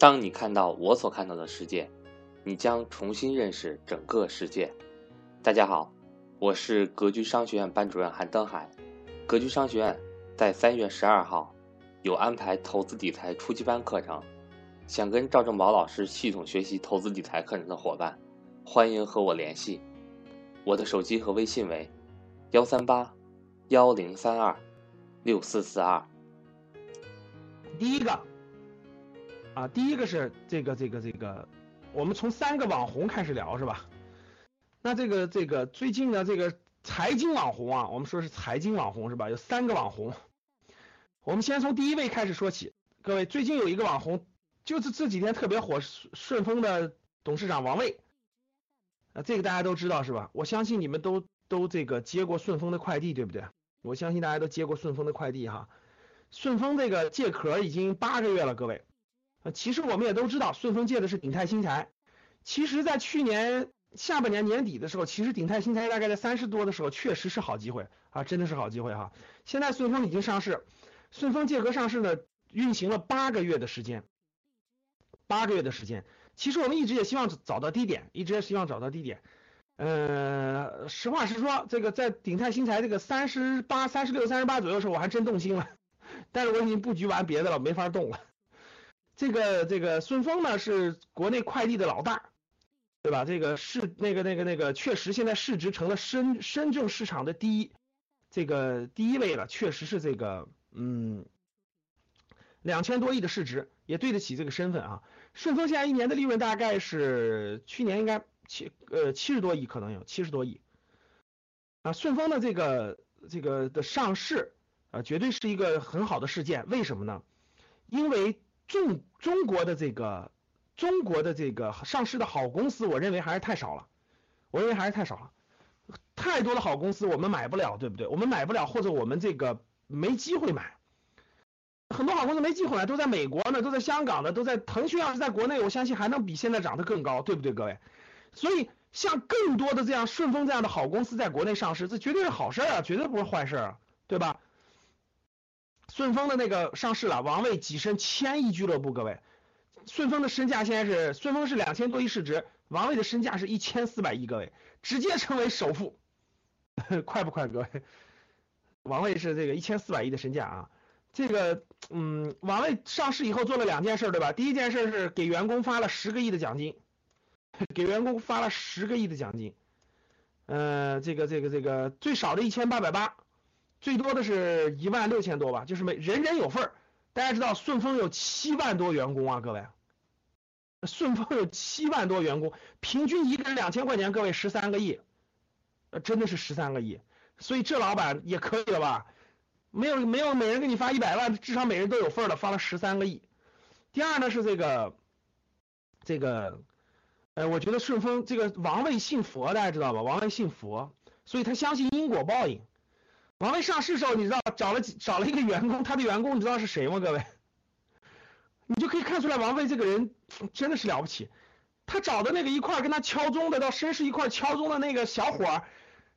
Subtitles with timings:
[0.00, 1.90] 当你看到我所看到的世界，
[2.42, 4.72] 你将重新认识整个世界。
[5.42, 5.92] 大家好，
[6.38, 8.70] 我是格局商学院班主任韩登海。
[9.26, 10.00] 格局商学院
[10.38, 11.54] 在三月十二号
[12.00, 14.22] 有安排投资理财初级班课程，
[14.86, 18.18] 想跟赵正宝老师系统学习投资理财课程的伙伴，
[18.64, 19.82] 欢迎和我联系。
[20.64, 21.86] 我的手机和微信为
[22.52, 23.14] 幺三八
[23.68, 24.56] 幺零三二
[25.24, 26.02] 六四四二。
[27.78, 28.29] 第一个。
[29.60, 31.46] 啊，第一个是这个这个这个，
[31.92, 33.84] 我们从三个网红开始聊是吧？
[34.80, 39.28] 那这个这个最近呢，这个财经网红啊，我们说是财经网红是吧？
[39.28, 40.14] 有三个网红，
[41.24, 42.72] 我们先从第一位开始说起。
[43.02, 44.24] 各位，最近有一个网红，
[44.64, 47.98] 就是这几天特别火，顺丰的董事长王卫，
[49.12, 50.30] 啊，这个大家都知道是吧？
[50.32, 53.44] 我相信你们都都这个接过顺丰的快递，对不对？
[53.82, 55.68] 我相信大家都接过顺丰的快递哈。
[56.30, 58.82] 顺丰这个借壳已经八个月了，各位。
[59.42, 61.88] 呃，其实我们也都知道，顺丰借的是鼎泰新材。
[62.42, 69.12] 其实，在去年下半年年底的时候，其实鼎泰新材大概在三十多的时候，确实是好机会啊，真的是好机会哈。
[69.44, 70.64] 现在顺丰已经上市，
[71.10, 72.16] 顺丰借壳上市呢，
[72.50, 74.04] 运行了八个月的时间，
[75.26, 76.04] 八个月的时间。
[76.34, 79.20] 其实我们一直也希望找到低点，一直也希望找到低点。
[79.76, 85.68] 呃，实话实说，这个在鼎泰新材这个三十八、三十六、三十八左右的时候，我还真动心了，
[86.32, 88.20] 但是我已经布局完别的了，没法动了。
[89.20, 92.30] 这个这个顺丰呢是国内快递的老大，
[93.02, 93.26] 对吧？
[93.26, 97.70] 这个市那个那个那个确实现在市值成了深深圳市场的第一，
[98.30, 101.26] 这个第一位了，确实是这个嗯
[102.62, 105.02] 两千多亿的市值也对得起这个身份啊。
[105.34, 110.62] 顺丰现在一年的利润大概是去年应该七呃七十多亿可能有七十多亿
[111.82, 111.92] 啊。
[111.92, 114.54] 顺丰的这个这个的上市
[114.90, 117.22] 啊绝对是一个很好的事件，为什么呢？
[117.86, 118.40] 因为
[118.70, 120.30] 中中国的这个
[120.76, 123.86] 中国的这个上市的好公司，我认为还是太少了，
[124.52, 125.30] 我认为还是太少了，
[126.14, 128.06] 太多的好公司我们买不了，对不对？
[128.06, 130.76] 我们买不了，或者我们这个没机会买，
[131.88, 137.76] 很多好公司没机会买，都在美国呢，都在香港呢，都在腾讯要是在国内，我相信还能比现在涨得更高，对不对，各位？
[138.32, 144.38] 所以像更多的这样顺丰这样的好公司在国内上市，这绝对是好事啊，绝对不是坏事啊，对吧？
[145.92, 148.92] 顺丰的那个上市了，王卫跻身千亿俱乐部。
[148.92, 149.18] 各位，
[149.86, 154.26] 顺丰的身价现在是顺丰是两千多亿市值，王卫的身价是一千四百亿。
[154.26, 154.52] 各位，
[154.82, 155.98] 直接成为首富，
[157.04, 157.48] 快不快？
[157.48, 157.66] 各位，
[158.84, 160.70] 王卫是这个一千四百亿的身价啊。
[161.12, 164.32] 这个，嗯，王卫上市以后做了两件事，对吧？
[164.32, 166.76] 第一件事是给员工发了十个亿的奖金，
[167.74, 169.54] 给员工发了十个亿的奖金。
[170.46, 173.16] 呃，这个这个这个最少的一千八百八。
[173.80, 176.72] 最多的是一万六千多吧，就是每人人有份儿。
[177.12, 179.64] 大家知道顺丰有七万多员工啊，各位，
[180.84, 185.00] 顺丰有七万多员工，平均一个人两千块钱，各位十三个亿，
[185.90, 187.00] 呃，真的是十三个亿。
[187.38, 189.06] 所以这老板也可以了吧？
[189.70, 193.22] 没有没有，每人给你发一百万，至少每人都有份儿了，发了十三个亿。
[193.92, 194.94] 第二呢是这个
[196.04, 196.60] 这个，
[197.34, 200.02] 呃，我觉得顺丰这个王卫信佛，大家知道吧？
[200.02, 200.92] 王卫信佛，
[201.24, 202.60] 所以他相信因果报应。
[203.40, 207.00] 王卫上市时候，你知道找了几找了一个员工，他的员工你知道是谁吗？
[207.00, 207.24] 各位，
[208.66, 210.10] 你就可以看出来王卫这个人
[210.52, 211.30] 真的是了不起。
[211.86, 215.64] 他找的那个一块跟他敲钟的，到绅士一块敲钟的那个小伙儿，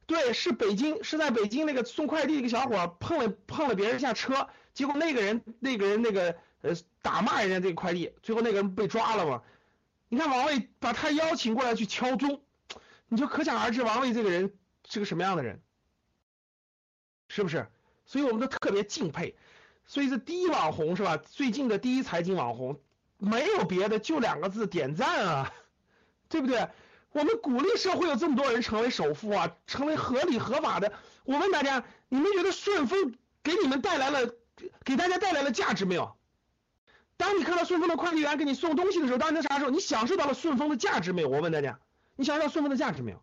[0.06, 9.42] 对，是北京是在北京那个送快递一个小伙儿碰了碰了别人一下车，结果那个人那个人那个呃打骂人家这个快递，最后那个人被抓了嘛。
[10.10, 12.42] 你看王卫把他邀请过来去敲钟，
[13.08, 14.54] 你就可想而知王卫这个人
[14.90, 15.62] 是个什么样的人。
[17.34, 17.66] 是不是？
[18.06, 19.36] 所以我们都特别敬佩。
[19.88, 21.18] 所以这第一网红是吧？
[21.18, 22.80] 最近的第一财经网红，
[23.18, 25.52] 没有别的，就两个字：点赞啊，
[26.30, 26.70] 对不对？
[27.12, 30.94] 我们鼓励社会有这么多人成为首富啊，成为合理合法的。
[31.26, 34.32] 我问大家，你们觉得顺丰给你们带来了，
[34.86, 36.16] 给大家带来了价值没有？
[37.18, 39.72] 当你看到顺丰的快递员给你送东西的时候，当你啥时候？
[39.72, 41.30] 你享受到了顺丰的价值没有？
[41.30, 41.80] 我问大家，
[42.16, 43.20] 你享受到顺丰的价值没有？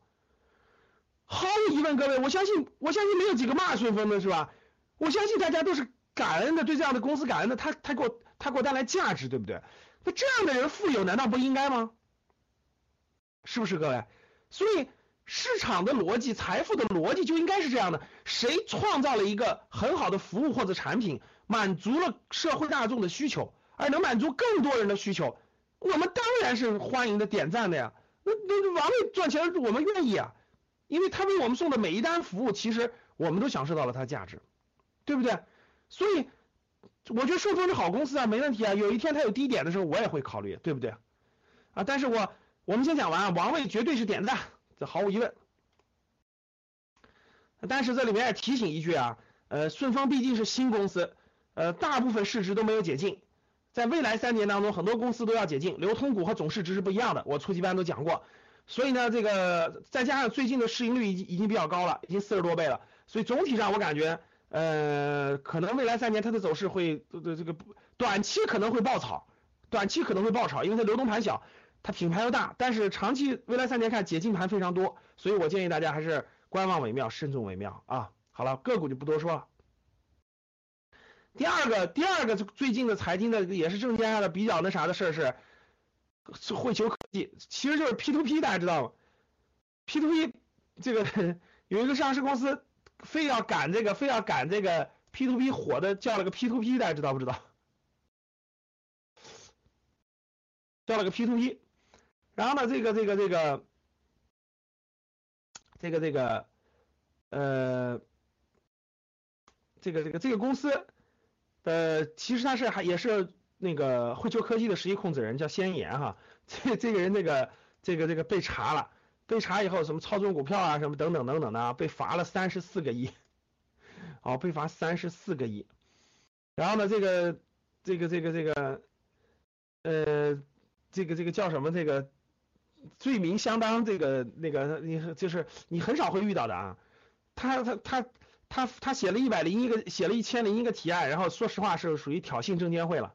[1.32, 4.50] 毫无疑问，各位，我相信，我相信没有几个骂顺丰的是吧？
[4.98, 9.62] 我相信大家都是感恩的，对这样的公司感恩的，他他给我他给我带来价值，对不对？
[10.02, 11.90] 那这样的人富有难道不应该吗？
[13.44, 14.04] 是不是各位？
[14.50, 14.88] 所以
[15.24, 25.38] 市场的逻辑、财富的逻辑就应该是这样的：谁创造了一个很好的服务或者产品，满足了社会大众的需求，而能满足更多人的需求，
[25.78, 27.92] 我们当然是欢迎的、点赞的呀。
[28.24, 30.32] 那那王位赚钱，我们愿意啊。
[30.90, 34.40] 因为他为我们送的每一单服务，其实我们都享受到了它的价值，
[35.04, 35.38] 对不对？
[35.88, 36.28] 所以
[37.08, 38.74] 我觉得顺丰是好公司啊，没问题啊。
[38.74, 40.92] 有一天它有低点的时候，我也会考虑，对不对？
[41.74, 42.32] 啊，但是我
[42.64, 44.36] 我们先讲完啊，王卫绝对是点赞，
[44.80, 45.32] 这毫无疑问。
[47.68, 49.16] 但是这里面也提醒一句啊，
[49.46, 51.14] 呃，顺丰毕竟是新公司，
[51.54, 53.20] 呃，大部分市值都没有解禁，
[53.70, 58.24] 在未来三年当中，很多公司都要解禁，流通股和总市值是不一样的，我初级班都讲过。
[58.70, 67.56] 所以呢，这个再加上最近的市盈率已经已经比较高了，已经四十多倍了，所以总体上我感觉，呃，可能未来三年它的走势会，这这个
[67.96, 69.26] 短期可能会爆炒，
[69.70, 71.42] 短期可能会爆炒，因为它流动盘小，
[71.82, 78.10] 它品牌又大，但是长期未来三年看解禁盘非常多，所以我建议大家还是观望为妙，慎重为妙啊。
[78.30, 79.46] 好了，个股就不多说了。
[81.36, 85.34] 第二个，第二个最近的财经的也是证监会的比较那啥的事儿是。
[86.34, 88.92] 是汇求科技，其实就是 P to P，大家知道吗
[89.86, 90.34] ？P to P
[90.80, 91.36] 这个
[91.68, 92.64] 有一个上市公司
[92.98, 97.42] 非要赶这个，非要赶这个 P to P 火的，叫了个 P to P，大家知道不知道？
[100.86, 101.60] 叫了个 P to P，
[102.34, 103.64] 然后呢，这个这个这个
[105.80, 106.46] 这个这个
[107.30, 108.00] 呃，
[109.80, 110.86] 这个这个这个公司
[111.64, 113.32] 呃，其实它是还也是。
[113.62, 116.16] 那个汇秋科技的实际控制人叫先言哈，
[116.46, 117.50] 这这个人这个
[117.82, 118.90] 这个这个被查了，
[119.26, 123.10] 被查以后什么操纵股票啊什么等等等等的，被罚了三十四个亿，
[124.24, 125.66] 哦，被罚三十四个亿，
[126.54, 127.38] 然后呢，这个
[127.84, 128.82] 这个这个这个
[129.82, 130.42] 呃，
[130.90, 131.70] 这个这个叫什么？
[131.70, 132.08] 这个
[132.98, 136.78] 罪名相当这个那个你就是你很少会遇到的啊，
[137.34, 138.06] 他他他
[138.48, 143.14] 他他写了一百零一个，写了一千零一个提案，然后说实话是属于挑衅证监会了。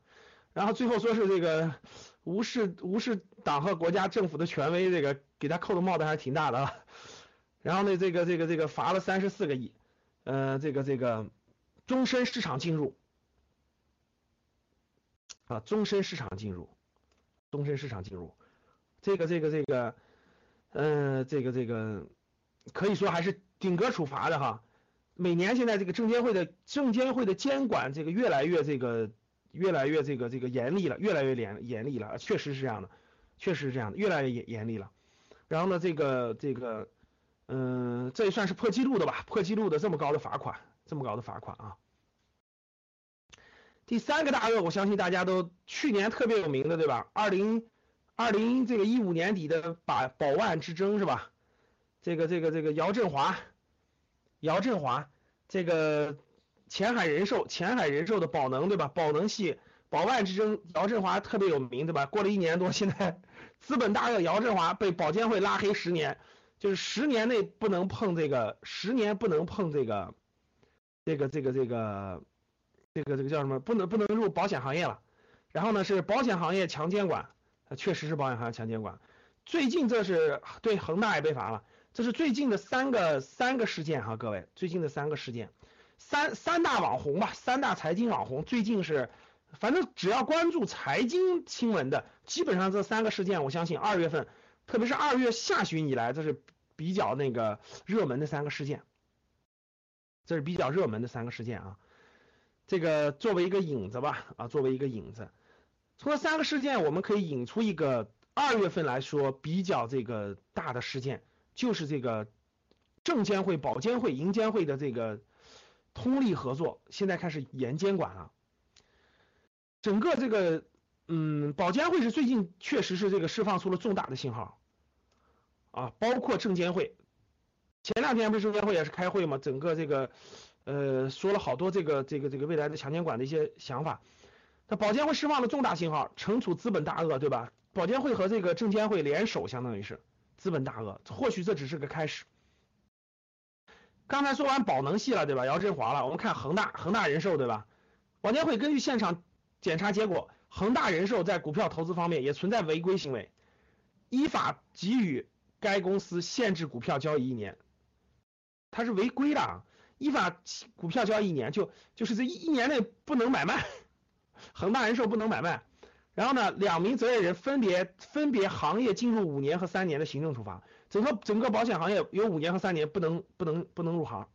[0.56, 1.76] 然后最后说是这个
[2.24, 6.74] 无视无视党和国家政府的权威，这个给他扣的帽子还是挺大的啊。
[7.62, 9.74] 然后呢，这个这个这个罚了三十四个亿，
[10.24, 11.28] 呃，这个这个
[11.88, 12.96] 终身市场进入
[15.48, 16.70] 啊，终身市场进入，
[17.52, 18.34] 终身市场进入，
[19.02, 19.94] 这个这个这个，
[20.72, 22.08] 嗯，这个这个
[22.72, 24.64] 可以说还是顶格处罚的哈。
[25.16, 29.12] 每年现在这个证监会的证监会的监管这个越来越这个。
[29.56, 32.90] 越来越这个这个严厉了，越来越严严厉了，确实是这样的，
[33.38, 34.92] 确实是这样的，越来越严严厉了。
[35.48, 36.90] 然后呢，这个这个，
[37.48, 39.24] 嗯，这也算是破纪录的吧？
[39.28, 41.78] 破纪录的这么高的罚款，这么高的罚款啊！
[43.86, 47.08] 第三个大鳄，我相信大家都去年特别有名的，对吧？
[47.14, 47.66] 二零
[48.16, 51.32] 二零这个一五年底的把宝万之争是吧？
[52.02, 53.38] 这个这个这个姚振华，
[54.42, 55.10] 姚振华
[55.48, 56.18] 这个。
[56.76, 58.90] 前海人寿，前海人寿的宝能，对吧？
[58.90, 59.58] 宝能系
[59.88, 62.06] 宝万之争，姚振华特别有名，对吧？
[62.06, 63.18] 过了一年多， 现在
[63.62, 66.18] 资本大鳄姚振华被保监会拉黑十年，
[66.60, 70.14] 就是十年内不能碰这个，十年不能碰这个，
[71.06, 72.22] 这个这个这个
[72.94, 73.58] 这个这个叫什么？
[73.62, 75.00] 不能不能入保险行业了。
[75.54, 77.30] 然后呢，是保险行业强监管，
[77.78, 79.00] 确实是保险行业强监管。
[79.46, 81.64] 最近这是对恒大也被罚了，
[81.94, 85.50] 这是最近的三个三个事件哈，各位，最近的三个事件。
[85.98, 89.10] 三三大网红吧，三大财经网红最近是，
[89.54, 94.28] 反正只要关注财经新闻的，基本上这三个事件，我相信二月份，
[94.68, 96.42] 特别是二月下旬以来，这是
[96.76, 98.84] 比较那个热门的三个事件，
[100.26, 101.78] 这是比较热门的三个事件啊。
[102.68, 105.30] 这个作为一个引子吧，啊，作为一个引子，
[105.98, 111.24] 从这三个事件，我们可以引出一个二月份来说比较这个大的事件，
[111.56, 112.28] 就是这个
[113.04, 115.20] 证监会、保监会、银监会的这个。
[115.96, 118.32] 通力合作，现在开始严监管了。
[119.82, 120.64] 整个这个，
[121.08, 124.60] 嗯，保监会是最近确实是这个释放出了重大的信号，
[125.72, 126.96] 啊，包括证监会，
[127.82, 130.12] 前两天不是证监会也是开会嘛，整个这个，
[130.66, 134.02] 呃，说了好多这个这个这个未来的强监管的一些想法。
[134.68, 137.52] 那保监会释放了重大信号，惩处资本大鳄，对吧？
[137.72, 140.02] 保监会和这个证监会联手，相当于是
[140.38, 142.26] 资本大鳄，或许这只是个开始。
[144.08, 145.46] 刚才说完宝能系了，对吧？
[145.46, 147.66] 姚振华了，我们看恒大，恒大人寿，对吧？
[148.22, 149.24] 保监会根据现场
[149.62, 153.30] 检查结果，恒大人寿在股票投资方面也存在违规行为，
[154.10, 155.28] 依法给予
[155.60, 157.58] 该公司限制股票交易一年。
[158.72, 159.64] 它是违规的，
[159.98, 160.38] 依法
[160.76, 163.66] 股票交易一年，就就是这一年内不能买卖，
[164.54, 165.64] 恒大人寿不能买卖。
[166.14, 170.64] 然后呢，两名责任人分别分别行业进入五年和三年的行政处罚。
[170.96, 174.30] 整个整个保险行业有五年和三年不能不能不能入行。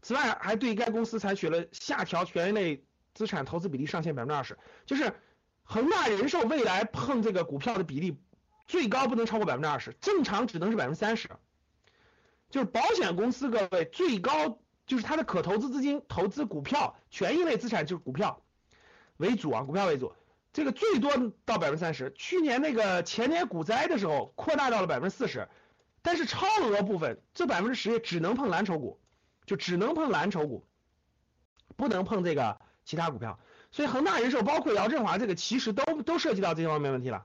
[0.00, 5.12] 此外，还对该公司采取了下调权益类资产投资比例上限百分之二十，就是
[5.62, 8.18] 恒大人寿未来碰这个股票的比例
[8.64, 11.28] 最高不能超过百分之二十，正常只能是百分之三十。
[12.48, 18.42] 就是保险公司各位最高就是它的可投资资金投资股票权益类资产就是股票，
[19.18, 20.14] 为主啊，股票为主，
[20.54, 21.12] 这个最多
[21.44, 22.10] 到百分之三十。
[22.16, 25.46] 去年那个前年股灾的时候扩大到了百分之四十，
[26.04, 29.00] 但是超额部分这百分之十也只能碰蓝筹股，
[29.46, 30.66] 就只能碰蓝筹股，
[31.76, 33.40] 不能碰这个其他股票。
[33.70, 37.24] 所以恒大人寿包括姚振华这个其实都都涉及到这方面问题了，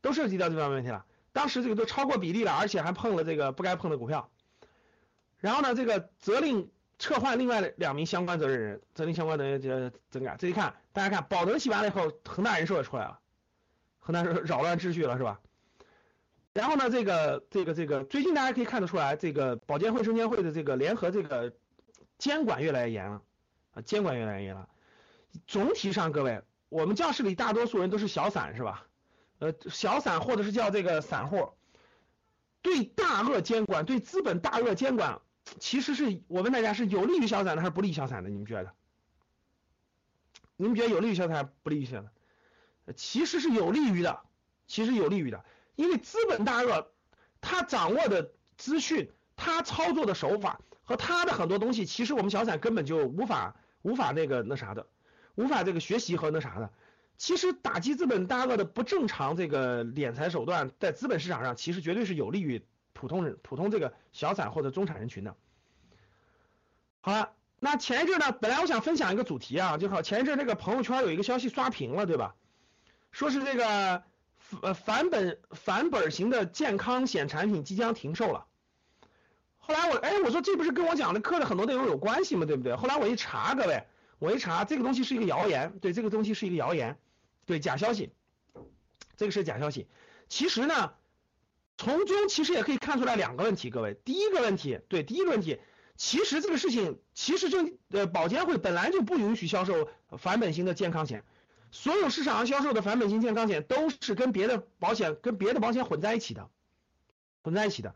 [0.00, 1.04] 都涉及到这方面问题了。
[1.32, 4.30] 当时这个都超过比例了，而且还碰了这个不该碰的股票。
[5.38, 6.70] 然后呢，这个责令
[7.00, 10.36] 撤换另外两名相关责任人，责令相关的这整改。
[10.38, 13.18] 这一看，大家看，保德系完了以后，恒大人寿也出来了，
[13.98, 15.40] 恒大人扰乱秩序了是吧？
[16.52, 21.54] 然后呢，这个这个这个，最近大家可以看得出来，这个保监会、证监会的这个联合这个
[22.18, 23.22] 监管越来越严了
[23.72, 24.68] 啊，监管越来越严了。
[25.46, 28.86] 总体上，各位，我们教室里大多数人都是小散是吧？
[29.38, 31.50] 呃，小散或者是叫这个散户，
[32.62, 35.20] 对大鳄监管，对资本大鳄监管。
[35.58, 38.28] 其实是我问大家是有利于小散的还是不利于小散的？
[38.28, 38.74] 你们觉得？
[40.56, 42.12] 你们觉得有利于小散还是不利于小散？
[42.96, 44.20] 其实是有利于的，
[44.66, 45.44] 其实有利于的，
[45.76, 46.90] 因为资本大鳄
[47.40, 54.86] 他掌握的资讯，他操作的手法和他的很多东西，其实我们小散根本就无法无法那个那啥的，
[55.34, 56.70] 无法这个学习和那啥的。
[57.16, 62.64] 其实打击资本大鳄的不正常这个敛财手段，在资本市场上其实绝对是有利于。
[62.92, 65.34] 普通人、普通这个小散或者中产人群的，
[67.00, 72.34] 好了，那前一阵呢，本来我想分享一个主题啊，就好前一阵那个朋友圈有一个消息刷屏了，对吧？
[73.10, 74.02] 说是这个
[74.62, 78.46] 呃返本返本型的健康险产品即将停售了。
[79.58, 82.46] 后来我哎，我说这不是跟我讲的课的很多内容有关系吗？
[82.46, 82.74] 对不对？
[82.74, 83.84] 后来我一查，各位，
[84.18, 86.98] 我一查这个东西是一个谣言，对，这个东西是一个谣言，
[87.46, 88.10] 对，假消息，
[89.16, 89.86] 这个是假消息。
[90.28, 90.92] 其实呢。
[91.82, 95.58] 从中其实也可以看出来两个问题，各位，第一个问题，对，第一个问题，
[95.96, 99.88] 其实这个事情，其实证呃保监会本来就不允许销售
[100.18, 101.24] 返本型的健康险，
[101.72, 106.48] 所有市场上销售的返本型健康险都是跟别的保险跟别的保险混在一起的，
[107.42, 107.94] 混在一起的。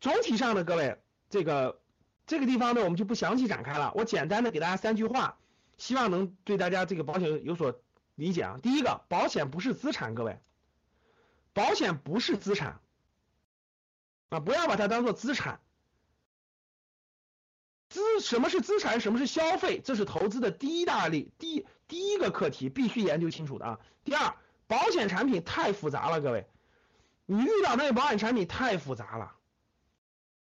[0.00, 1.80] 总体上呢，各位，这个
[2.26, 5.38] 这个地方呢，我们就不详细展开了，我简单的给大家三句话，
[5.76, 7.80] 希望能对大家这个保险有所
[8.14, 8.58] 理解啊。
[8.62, 10.38] 第一个，保险不是资产，各位，
[11.52, 12.80] 保险不是资产。
[14.30, 15.60] 啊，不要把它当做资产。
[17.94, 19.00] 资什么是资产？
[19.00, 19.78] 什么是消费？
[19.78, 23.80] 这是投资的第一大例，第第一个课题必须研究清楚的啊。
[24.02, 24.34] 第二，
[24.66, 26.48] 保险产品太复杂了，各位，
[27.24, 29.36] 你遇到那个保险产品太复杂了。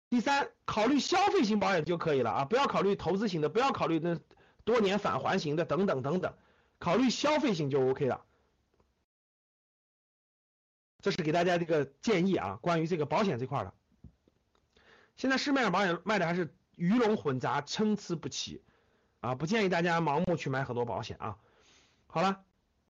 [0.09, 4.17] 第三，考虑消费型保险就可以了啊，不要考虑投资型的，不要考虑那
[4.63, 6.33] 多年返还型的等等等等，
[6.79, 8.23] 考虑消费型就 OK 了。
[11.01, 13.73] 这是给大家这个建议啊，关于这个保险这块的。
[15.17, 18.63] 现在市面上保险卖的还是鱼龙混杂、参差不齐
[19.19, 21.37] 啊，不建议大家盲目去买很多保险啊。
[22.07, 22.43] 好了。